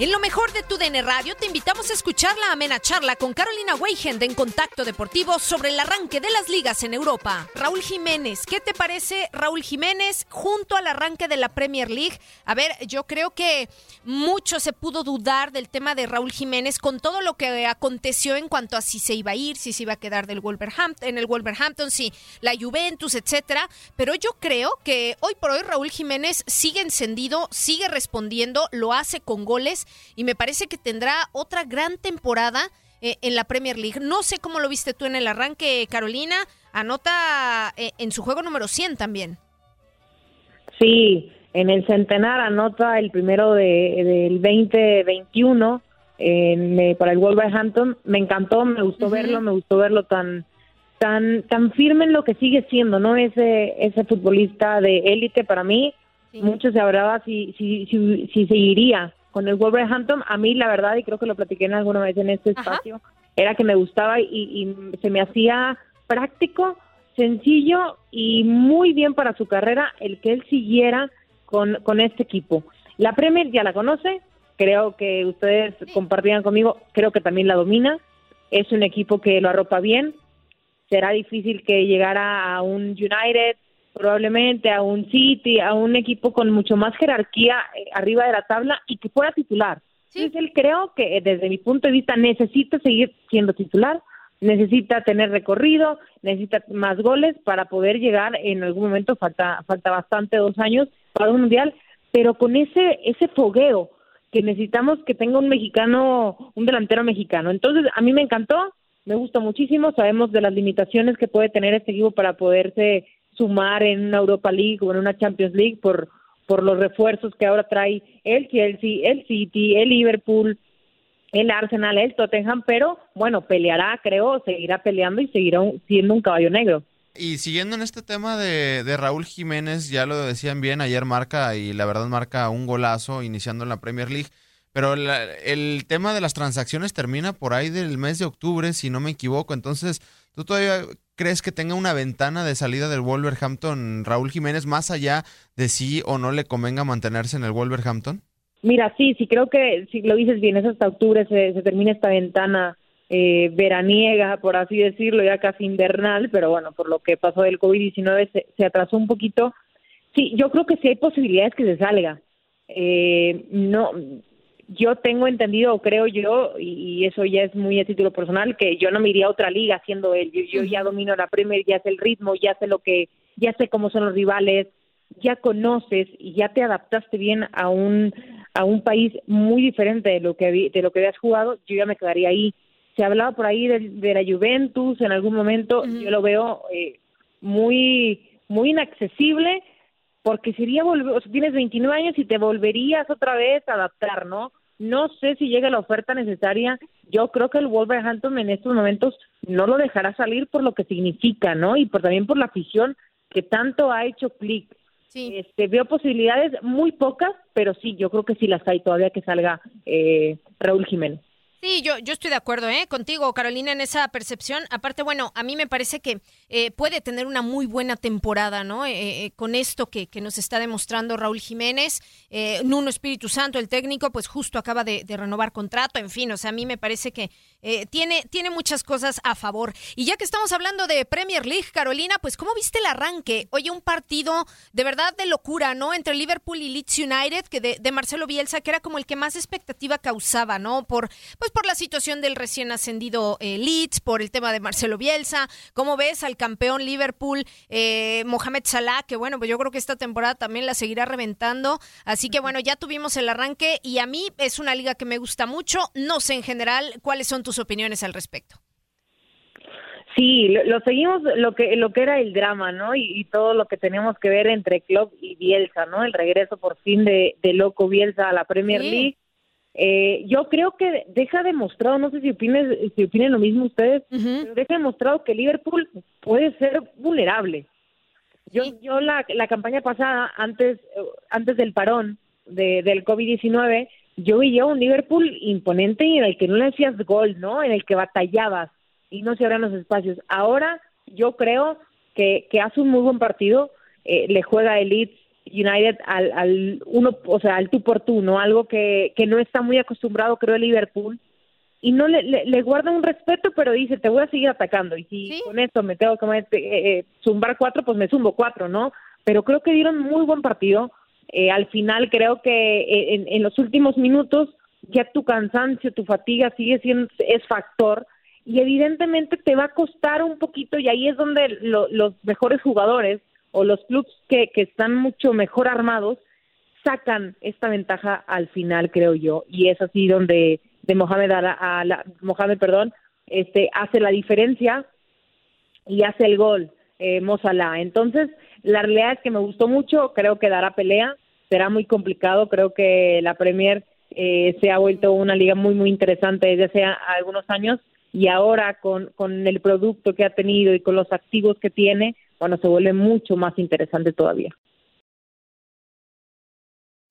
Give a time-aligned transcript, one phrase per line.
[0.00, 3.34] En lo mejor de tu DN Radio te invitamos a escuchar la amena charla con
[3.34, 7.48] Carolina Weigend en Contacto Deportivo sobre el arranque de las ligas en Europa.
[7.56, 12.16] Raúl Jiménez, ¿qué te parece Raúl Jiménez junto al arranque de la Premier League?
[12.44, 13.68] A ver, yo creo que
[14.04, 18.46] mucho se pudo dudar del tema de Raúl Jiménez con todo lo que aconteció en
[18.48, 21.18] cuanto a si se iba a ir, si se iba a quedar del Wolverhampton, en
[21.18, 23.68] el Wolverhampton, si la Juventus, etcétera.
[23.96, 29.20] Pero yo creo que hoy por hoy Raúl Jiménez sigue encendido, sigue respondiendo, lo hace
[29.20, 32.60] con goles y me parece que tendrá otra gran temporada
[33.00, 34.00] eh, en la Premier League.
[34.00, 36.34] No sé cómo lo viste tú en el arranque, Carolina.
[36.72, 39.38] Anota eh, en su juego número 100 también.
[40.80, 45.82] Sí, en el centenar anota el primero de, del 2021
[46.18, 47.96] en, eh, para el Wolverhampton.
[48.04, 50.44] Me encantó, me gustó verlo, me gustó verlo tan
[50.98, 53.16] tan tan firme en lo que sigue siendo, ¿no?
[53.16, 55.94] Ese ese futbolista de élite para mí.
[56.32, 60.96] Mucho se hablaba si, si, si, si seguiría con el Wolverhampton, a mí la verdad,
[60.96, 63.00] y creo que lo platiqué en alguna vez en este espacio,
[63.36, 65.78] era que me gustaba y, y se me hacía
[66.08, 66.76] práctico,
[67.14, 71.08] sencillo y muy bien para su carrera el que él siguiera
[71.44, 72.64] con, con este equipo.
[72.96, 74.22] La Premier ya la conoce,
[74.56, 77.96] creo que ustedes compartían conmigo, creo que también la domina,
[78.50, 80.16] es un equipo que lo arropa bien,
[80.90, 83.54] será difícil que llegara a un United,
[83.98, 88.42] probablemente a un City, a un equipo con mucho más jerarquía eh, arriba de la
[88.42, 89.80] tabla y que fuera titular.
[90.14, 94.00] Entonces él creo que eh, desde mi punto de vista necesita seguir siendo titular,
[94.40, 100.36] necesita tener recorrido, necesita más goles para poder llegar en algún momento, falta, falta bastante,
[100.36, 101.74] dos años para un mundial,
[102.12, 103.90] pero con ese, ese fogueo
[104.32, 107.50] que necesitamos que tenga un mexicano, un delantero mexicano.
[107.50, 111.74] Entonces a mí me encantó, me gusta muchísimo, sabemos de las limitaciones que puede tener
[111.74, 113.06] este equipo para poderse
[113.38, 116.10] sumar en una Europa League o en una Champions League por,
[116.46, 120.58] por los refuerzos que ahora trae el Chelsea, el City, el Liverpool,
[121.32, 126.50] el Arsenal, el Tottenham, pero bueno, peleará, creo, seguirá peleando y seguirá siendo un caballo
[126.50, 126.82] negro.
[127.14, 131.56] Y siguiendo en este tema de, de, Raúl Jiménez, ya lo decían bien, ayer marca
[131.56, 134.28] y la verdad marca un golazo iniciando en la Premier League,
[134.72, 138.88] pero la, el tema de las transacciones termina por ahí del mes de octubre, si
[138.88, 140.00] no me equivoco, entonces
[140.32, 140.82] tú todavía
[141.18, 145.24] crees que tenga una ventana de salida del Wolverhampton Raúl Jiménez más allá
[145.56, 148.22] de si o no le convenga mantenerse en el Wolverhampton?
[148.62, 151.92] Mira, sí, sí creo que si lo dices bien, es hasta octubre se, se termina
[151.92, 152.78] esta ventana
[153.10, 157.58] eh, veraniega, por así decirlo, ya casi invernal, pero bueno, por lo que pasó del
[157.58, 159.54] COVID-19 se, se, atrasó un poquito.
[160.14, 162.20] Sí, yo creo que sí hay posibilidades que se salga.
[162.68, 163.90] Eh, no,
[164.68, 168.76] yo tengo entendido, o creo yo, y eso ya es muy a título personal, que
[168.76, 170.30] yo no me iría a otra liga siendo él.
[170.30, 173.54] Yo, yo ya domino la Premier, ya sé el ritmo, ya sé lo que, ya
[173.54, 174.68] sé cómo son los rivales,
[175.22, 178.14] ya conoces y ya te adaptaste bien a un
[178.54, 181.58] a un país muy diferente de lo que de lo que habías jugado.
[181.66, 182.54] Yo ya me quedaría ahí.
[182.96, 185.84] Se hablaba por ahí de, de la Juventus en algún momento.
[185.86, 186.98] Yo lo veo eh,
[187.40, 189.62] muy muy inaccesible
[190.22, 194.26] porque sería volver, o sea, tienes 29 años y te volverías otra vez a adaptar,
[194.26, 194.52] ¿no?
[194.78, 196.78] No sé si llega la oferta necesaria.
[197.10, 200.84] Yo creo que el Wolverhampton en estos momentos no lo dejará salir por lo que
[200.84, 201.76] significa, ¿no?
[201.76, 202.96] Y por, también por la afición
[203.28, 204.74] que tanto ha hecho clic.
[205.08, 205.36] Sí.
[205.36, 209.22] Este, veo posibilidades muy pocas, pero sí, yo creo que sí las hay todavía que
[209.22, 211.20] salga eh, Raúl Jiménez.
[211.60, 212.86] Sí, yo, yo estoy de acuerdo ¿eh?
[212.86, 214.62] contigo, Carolina, en esa percepción.
[214.70, 218.86] Aparte, bueno, a mí me parece que eh, puede tener una muy buena temporada, ¿no?
[218.86, 222.00] Eh, eh, con esto que, que, nos está demostrando Raúl Jiménez.
[222.30, 226.36] Eh, Nuno Espíritu Santo, el técnico, pues justo acaba de, renovar contrato, en fin, o
[226.36, 227.30] sea, a mí me parece que
[227.90, 229.74] tiene, tiene muchas cosas a favor.
[229.96, 233.48] Y ya que estamos hablando de Premier League, Carolina, pues ¿cómo viste el arranque?
[233.50, 235.92] Oye, un partido de verdad de locura, ¿no?
[235.92, 239.16] Entre Liverpool y Leeds United, que de, de Marcelo Bielsa, que era como el que
[239.16, 240.86] más expectativa causaba, ¿no?
[240.86, 244.98] Por, pues por la situación del recién ascendido eh, Leeds, por el tema de Marcelo
[244.98, 245.48] Bielsa.
[245.74, 249.96] ¿Cómo ves al campeón Liverpool, eh, Mohamed Salah, que bueno, pues yo creo que esta
[249.96, 251.78] temporada también la seguirá reventando.
[252.04, 255.18] Así que bueno, ya tuvimos el arranque y a mí es una liga que me
[255.18, 255.80] gusta mucho.
[255.94, 258.56] No sé en general cuáles son tus opiniones al respecto.
[260.16, 262.96] Sí, lo, lo, seguimos lo que lo que era el drama, ¿no?
[262.96, 266.02] Y, y, todo lo que tenemos que ver entre Klopp y Bielsa, ¿no?
[266.02, 268.90] El regreso por fin de, de loco Bielsa a la Premier sí.
[268.90, 269.18] League.
[269.80, 274.02] Eh, yo creo que deja demostrado, no sé si opinen, si opinen lo mismo ustedes,
[274.10, 274.42] uh -huh.
[274.42, 275.88] pero deja demostrado que Liverpool
[276.20, 277.66] puede ser vulnerable.
[278.50, 278.74] Yo, sí.
[278.82, 280.80] yo la, la campaña pasada, antes,
[281.30, 286.48] antes del parón de, del COVID-19, yo veía un Liverpool imponente y en el que
[286.48, 287.62] no le hacías gol, ¿no?
[287.62, 288.70] En el que batallabas
[289.10, 290.18] y no se abran los espacios.
[290.26, 291.78] Ahora yo creo
[292.16, 293.70] que, que hace un muy buen partido,
[294.04, 295.18] eh, le juega el Leeds
[295.52, 298.38] United al, al uno, o sea, al tú por tú, ¿no?
[298.38, 301.18] Algo que, que no está muy acostumbrado, creo, el Liverpool.
[301.80, 304.96] Y no le, le, le, guarda un respeto, pero dice, te voy a seguir atacando.
[304.96, 305.42] Y si ¿Sí?
[305.44, 308.92] con esto me tengo que eh, eh, zumbar cuatro, pues me zumbo cuatro, ¿no?
[309.24, 310.90] Pero creo que dieron muy buen partido.
[311.28, 314.48] Eh, al final creo que eh, en, en, los últimos minutos
[314.88, 318.06] ya tu cansancio, tu fatiga sigue siendo, es factor.
[318.44, 322.62] Y evidentemente te va a costar un poquito y ahí es donde lo, los mejores
[322.62, 323.20] jugadores
[323.58, 326.18] o los clubes que, que están mucho mejor armados
[326.84, 331.52] sacan esta ventaja al final, creo yo, y es así donde de Mohamed, a la,
[331.52, 332.94] a la, Mohamed perdón,
[333.26, 334.86] este, hace la diferencia
[335.86, 337.80] y hace el gol, eh, Mozalá.
[337.80, 338.30] Entonces,
[338.62, 341.16] la realidad es que me gustó mucho, creo que dará pelea,
[341.50, 345.90] será muy complicado, creo que la Premier eh, se ha vuelto una liga muy, muy
[345.90, 346.84] interesante desde hace
[347.18, 347.80] algunos años
[348.12, 352.16] y ahora con, con el producto que ha tenido y con los activos que tiene,
[352.38, 354.54] bueno, se vuelve mucho más interesante todavía.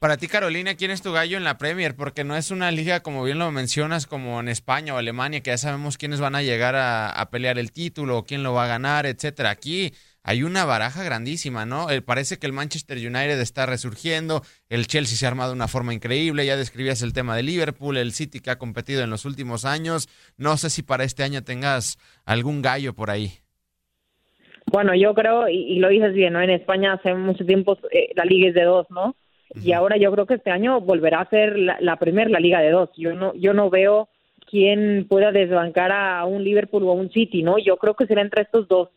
[0.00, 1.96] Para ti, Carolina, ¿quién es tu gallo en la Premier?
[1.96, 5.50] Porque no es una liga, como bien lo mencionas, como en España o Alemania, que
[5.50, 9.06] ya sabemos quiénes van a llegar a, pelear el título, quién lo va a ganar,
[9.06, 9.50] etcétera.
[9.50, 9.90] Aquí
[10.22, 11.90] hay una baraja grandísima, ¿no?
[11.90, 15.66] Eh, parece que el Manchester United está resurgiendo, el Chelsea se ha armado de una
[15.66, 19.24] forma increíble, ya describías el tema de Liverpool, el City que ha competido en los
[19.24, 20.08] últimos años.
[20.36, 23.32] No sé si para este año tengas algún gallo por ahí.
[24.66, 26.40] Bueno, yo creo, y, y lo dices bien, ¿no?
[26.40, 29.16] En España hace mucho tiempo eh, la liga es de dos, ¿no?
[29.54, 32.60] Y ahora yo creo que este año volverá a ser la, la Premier la liga
[32.60, 32.90] de dos.
[32.96, 34.08] Yo no yo no veo
[34.48, 37.58] quién pueda desbancar a un Liverpool o a un City, ¿no?
[37.58, 38.88] Yo creo que será entre estos dos.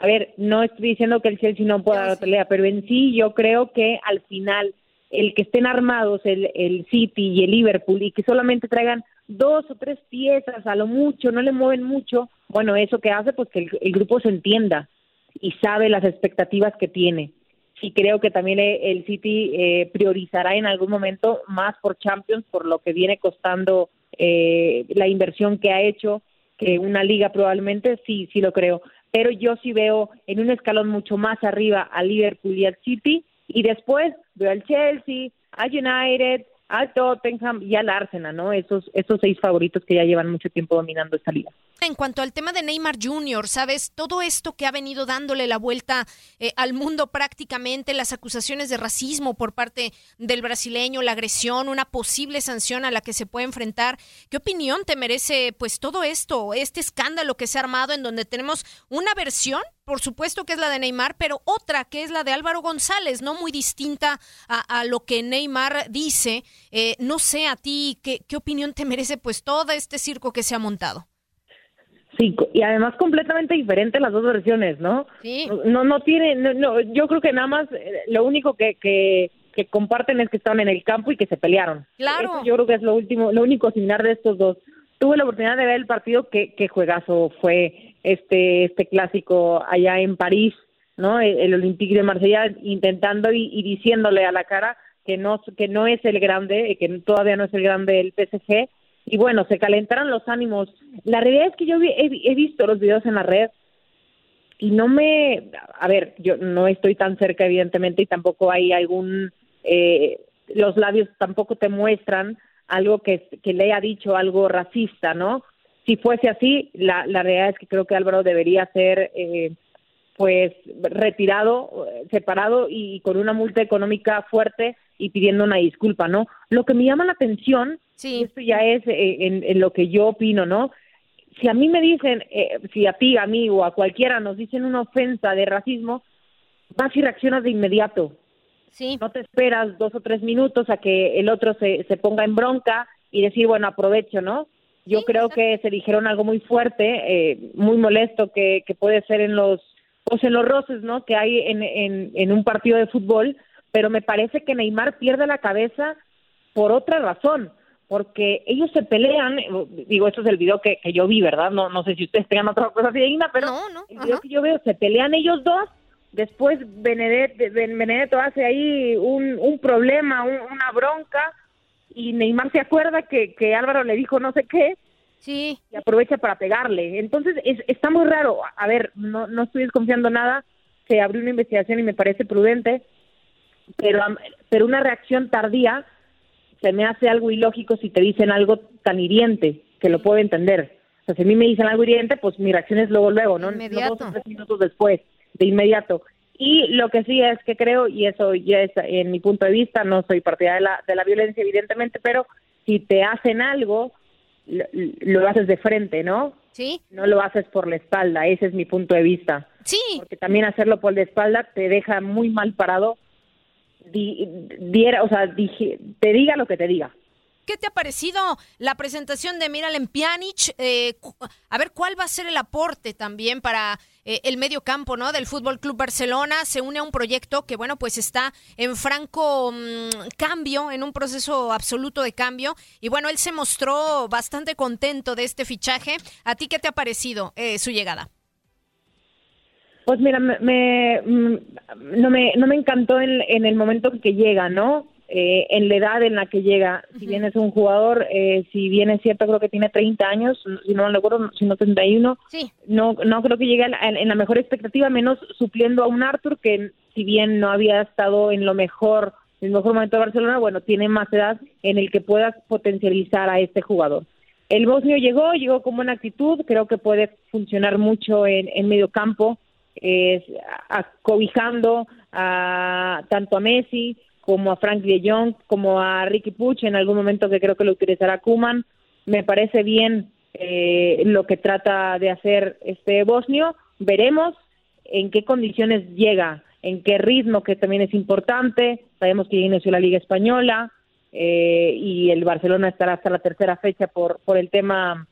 [0.00, 3.14] A ver, no estoy diciendo que el Chelsea no pueda dar pelea, pero en sí
[3.14, 4.74] yo creo que al final
[5.10, 9.64] el que estén armados el, el City y el Liverpool y que solamente traigan dos
[9.70, 13.48] o tres piezas a lo mucho, no le mueven mucho, bueno, eso que hace pues
[13.50, 14.88] que el, el grupo se entienda
[15.40, 17.32] y sabe las expectativas que tiene
[17.80, 22.66] y creo que también el City eh, priorizará en algún momento más por Champions, por
[22.66, 26.22] lo que viene costando eh, la inversión que ha hecho,
[26.58, 28.82] que una liga probablemente, sí, sí lo creo.
[29.10, 33.24] Pero yo sí veo en un escalón mucho más arriba al Liverpool y al City,
[33.48, 38.52] y después veo al Chelsea, al United, al Tottenham y al Arsenal, ¿no?
[38.52, 41.50] Esos, esos seis favoritos que ya llevan mucho tiempo dominando esta liga.
[41.80, 43.90] En cuanto al tema de Neymar Jr., ¿sabes?
[43.94, 46.06] Todo esto que ha venido dándole la vuelta
[46.38, 51.86] eh, al mundo prácticamente, las acusaciones de racismo por parte del brasileño, la agresión, una
[51.86, 53.98] posible sanción a la que se puede enfrentar.
[54.28, 58.24] ¿Qué opinión te merece pues todo esto, este escándalo que se ha armado en donde
[58.24, 62.22] tenemos una versión por supuesto que es la de Neymar, pero otra que es la
[62.22, 66.44] de Álvaro González, no muy distinta a, lo que Neymar dice.
[66.70, 70.44] Eh, no sé a ti qué, qué opinión te merece pues todo este circo que
[70.44, 71.08] se ha montado.
[72.16, 75.08] Sí, y además completamente diferente las dos versiones, ¿no?
[75.22, 75.48] Sí.
[75.64, 79.64] No, no tiene, no, yo creo que nada más eh, lo único que, que, que
[79.64, 81.84] comparten es que estaban en el campo y que se pelearon.
[81.96, 82.44] Claro.
[82.44, 84.56] yo creo que es lo último, lo único similar de estos dos.
[85.00, 90.00] Tuve la oportunidad de ver el partido, que, que juegazo fue este, este clásico allá
[90.00, 90.54] en París,
[90.96, 91.20] ¿no?
[91.20, 96.04] El, Olympique de Marsella intentando y, diciéndole a la cara que no, que no es
[96.04, 98.68] el grande, que todavía no es el grande del PSG.
[99.06, 100.68] Y bueno, se calentaron los ánimos.
[101.04, 103.50] La realidad es que yo he, visto los videos en la red
[104.58, 109.32] y no me, a ver, yo no estoy tan cerca evidentemente y tampoco hay algún,
[109.64, 110.20] eh,
[110.54, 112.36] los labios tampoco te muestran
[112.68, 115.42] algo que, que le haya dicho algo racista, ¿no?
[115.90, 119.54] Si fuese así, la, la realidad es que creo que Álvaro debería ser eh,
[120.16, 126.28] pues retirado, separado y con una multa económica fuerte y pidiendo una disculpa, ¿no?
[126.48, 128.22] Lo que me llama la atención, sí.
[128.22, 130.70] esto ya es eh, en, lo que yo opino, ¿no?
[131.40, 134.36] Si a mí me dicen, eh, si a ti, a mí o a cualquiera nos
[134.36, 136.04] dicen una ofensa de racismo,
[136.76, 138.12] vas y reaccionas de inmediato.
[138.70, 138.96] Sí.
[139.00, 142.36] No te esperas dos o tres minutos a que el otro se, se ponga en
[142.36, 144.46] bronca y decir, bueno, aprovecho, ¿no?
[144.86, 149.20] Yo creo que se dijeron algo muy fuerte, eh, muy molesto, que, que puede ser
[149.20, 149.60] en los,
[150.04, 151.04] pues en los roces, ¿no?
[151.04, 153.36] Que hay en, en, en un partido de fútbol,
[153.72, 155.96] pero me parece que Neymar pierde la cabeza
[156.54, 157.52] por otra razón,
[157.88, 159.36] porque ellos se pelean,
[159.88, 161.50] digo, esto es el video que, que yo vi, ¿verdad?
[161.50, 164.28] No, no sé si ustedes tengan otra cosa así, pero no, no, el video que
[164.28, 165.68] yo veo, se pelean ellos dos,
[166.12, 171.32] después Benedetto, Benedetto hace ahí un, un problema, una bronca,
[172.00, 174.76] y Neymar se acuerda que, que Álvaro le dijo no sé qué
[175.18, 175.58] sí.
[175.70, 176.98] y aprovecha para pegarle.
[176.98, 178.40] Entonces es, está muy raro.
[178.56, 180.44] A ver, no, no estoy desconfiando nada,
[180.88, 182.82] se abrió una investigación y me parece prudente,
[183.76, 184.00] pero,
[184.48, 185.86] pero una reacción tardía
[186.60, 190.78] se me hace algo ilógico si te dicen algo tan hiriente, que lo puedo entender.
[191.02, 193.38] O sea, si a mí me dicen algo hiriente, pues mi reacción es luego, luego,
[193.38, 193.50] ¿no?
[193.50, 195.00] No dos o tres minutos después,
[195.34, 196.02] de inmediato.
[196.42, 199.52] Y lo que sí es que creo, y eso ya es en mi punto de
[199.52, 202.26] vista, no soy partidaria de la, de la violencia, evidentemente, pero
[202.64, 203.92] si te hacen algo,
[204.46, 206.32] lo, haces de frente, ¿no?
[206.52, 206.80] Sí.
[206.88, 209.48] No lo haces por la espalda, ese es mi punto de vista.
[209.66, 209.82] Sí.
[209.98, 212.96] Porque también hacerlo por la espalda te deja muy mal parado,
[213.92, 216.90] diera, o sea, te diga lo que te diga.
[217.44, 218.18] ¿Qué te ha parecido
[218.56, 220.54] la presentación de Miralem Pjanic?
[220.56, 220.94] Eh,
[221.50, 225.12] a ver, ¿cuál va a ser el aporte también para eh, el medio campo ¿no?
[225.12, 226.36] del Fútbol Club Barcelona?
[226.44, 230.92] Se une a un proyecto que, bueno, pues está en franco mm, cambio, en un
[230.92, 232.54] proceso absoluto de cambio.
[232.80, 235.96] Y bueno, él se mostró bastante contento de este fichaje.
[236.24, 238.08] ¿A ti qué te ha parecido eh, su llegada?
[239.86, 241.36] Pues mira, me, mm,
[242.00, 244.86] no, me, no me encantó en, en el momento que llega, ¿no?
[245.12, 246.84] Eh, en la edad en la que llega.
[246.96, 250.40] Si bien es un jugador, eh, si bien es cierto, creo que tiene 30 años,
[250.64, 252.52] si no me acuerdo, si no 31, sí.
[252.68, 256.70] no, no creo que llegue en la mejor expectativa, menos supliendo a un Arthur que,
[256.94, 260.60] si bien no había estado en lo mejor, en el mejor momento de Barcelona, bueno,
[260.60, 264.04] tiene más edad en el que puedas potencializar a este jugador.
[264.48, 268.86] El bosnio llegó, llegó con buena actitud, creo que puede funcionar mucho en, en medio
[268.86, 269.38] campo,
[270.68, 273.96] acobijando a, tanto a Messi
[274.30, 277.72] como a Frank de como a Ricky Puch, en algún momento que creo que lo
[277.72, 278.64] utilizará Kuman.
[279.04, 283.56] Me parece bien eh, lo que trata de hacer este bosnio.
[283.80, 284.36] Veremos
[284.84, 288.84] en qué condiciones llega, en qué ritmo, que también es importante.
[289.00, 290.70] Sabemos que inició la Liga Española
[291.10, 295.08] eh, y el Barcelona estará hasta la tercera fecha por, por el tema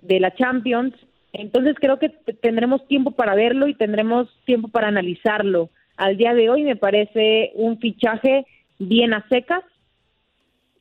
[0.00, 0.94] de la Champions.
[1.32, 6.50] Entonces creo que tendremos tiempo para verlo y tendremos tiempo para analizarlo al día de
[6.50, 8.46] hoy me parece un fichaje
[8.78, 9.62] bien a secas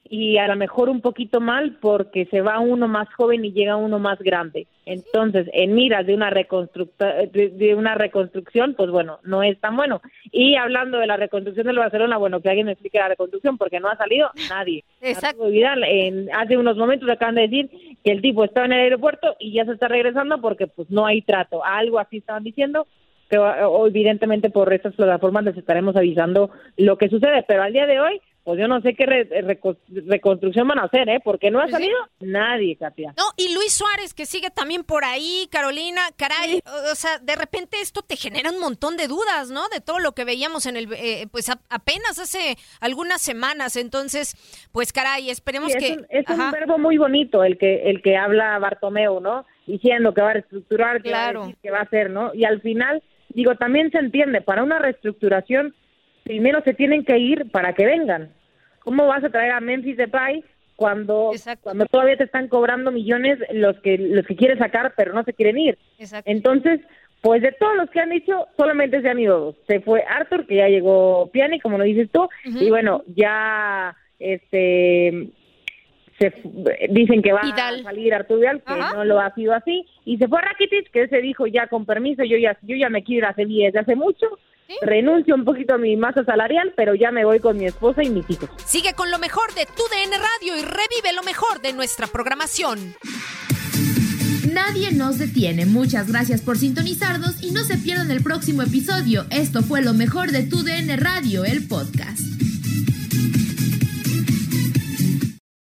[0.05, 3.77] y a lo mejor un poquito mal porque se va uno más joven y llega
[3.77, 4.67] uno más grande.
[4.85, 10.01] Entonces, en miras de una, de, una reconstrucción, pues bueno, no es tan bueno.
[10.31, 13.79] Y hablando de la reconstrucción del Barcelona, bueno, que alguien me explique la reconstrucción porque
[13.79, 14.83] no ha salido nadie.
[15.01, 15.47] Exacto.
[15.47, 17.71] En, hace unos momentos acaban de decir
[18.03, 21.07] que el tipo estaba en el aeropuerto y ya se está regresando porque pues no
[21.07, 21.65] hay trato.
[21.65, 22.87] Algo así estaban diciendo
[23.33, 27.99] pero evidentemente por estas plataformas les estaremos avisando lo que sucede, pero al día de
[27.99, 29.05] hoy pues yo no sé qué
[30.05, 31.21] reconstrucción van a hacer, ¿eh?
[31.23, 33.13] Porque no ha salido nadie, Katia.
[33.17, 36.59] No, y Luis Suárez, que sigue también por ahí, Carolina, caray,
[36.91, 39.69] o sea, de repente esto te genera un montón de dudas, ¿no?
[39.69, 44.35] De todo lo que veíamos en el, eh, pues apenas hace algunas semanas, entonces,
[44.73, 46.05] pues caray, esperemos que...
[46.09, 49.45] es un verbo muy bonito el que, el que habla Bartomeu, ¿no?
[49.65, 52.33] Diciendo que va a reestructurar, que, va, a decir, que va a hacer, ¿no?
[52.33, 53.01] Y al final,
[53.33, 55.73] digo, también se entiende, para una reestructuración
[56.23, 58.29] primero se tienen que ir para que vengan.
[58.79, 60.43] ¿Cómo vas a traer a Memphis Depay
[60.75, 65.23] cuando cuando todavía te están cobrando millones los que los que quieres sacar pero no
[65.23, 65.77] se quieren ir?
[66.25, 66.81] Entonces,
[67.21, 69.55] pues de todos los que han dicho, solamente se han ido dos.
[69.67, 75.29] Se fue Arthur, que ya llegó Piani, como lo dices tú, y bueno, ya este
[76.19, 76.33] se
[76.89, 80.27] dicen que va a salir Artur Vidal, que no lo ha sido así, y se
[80.27, 83.31] fue Rakitic, que se dijo ya con permiso, yo ya yo ya me quiero ir
[83.31, 84.27] a Sevilla desde hace mucho,
[84.81, 88.09] Renuncio un poquito a mi masa salarial, pero ya me voy con mi esposa y
[88.09, 88.49] mis hijos.
[88.65, 92.95] Sigue con lo mejor de tu DN Radio y revive lo mejor de nuestra programación.
[94.51, 95.65] Nadie nos detiene.
[95.65, 99.25] Muchas gracias por sintonizarnos y no se pierdan el próximo episodio.
[99.31, 102.52] Esto fue lo mejor de tu DN Radio, el podcast.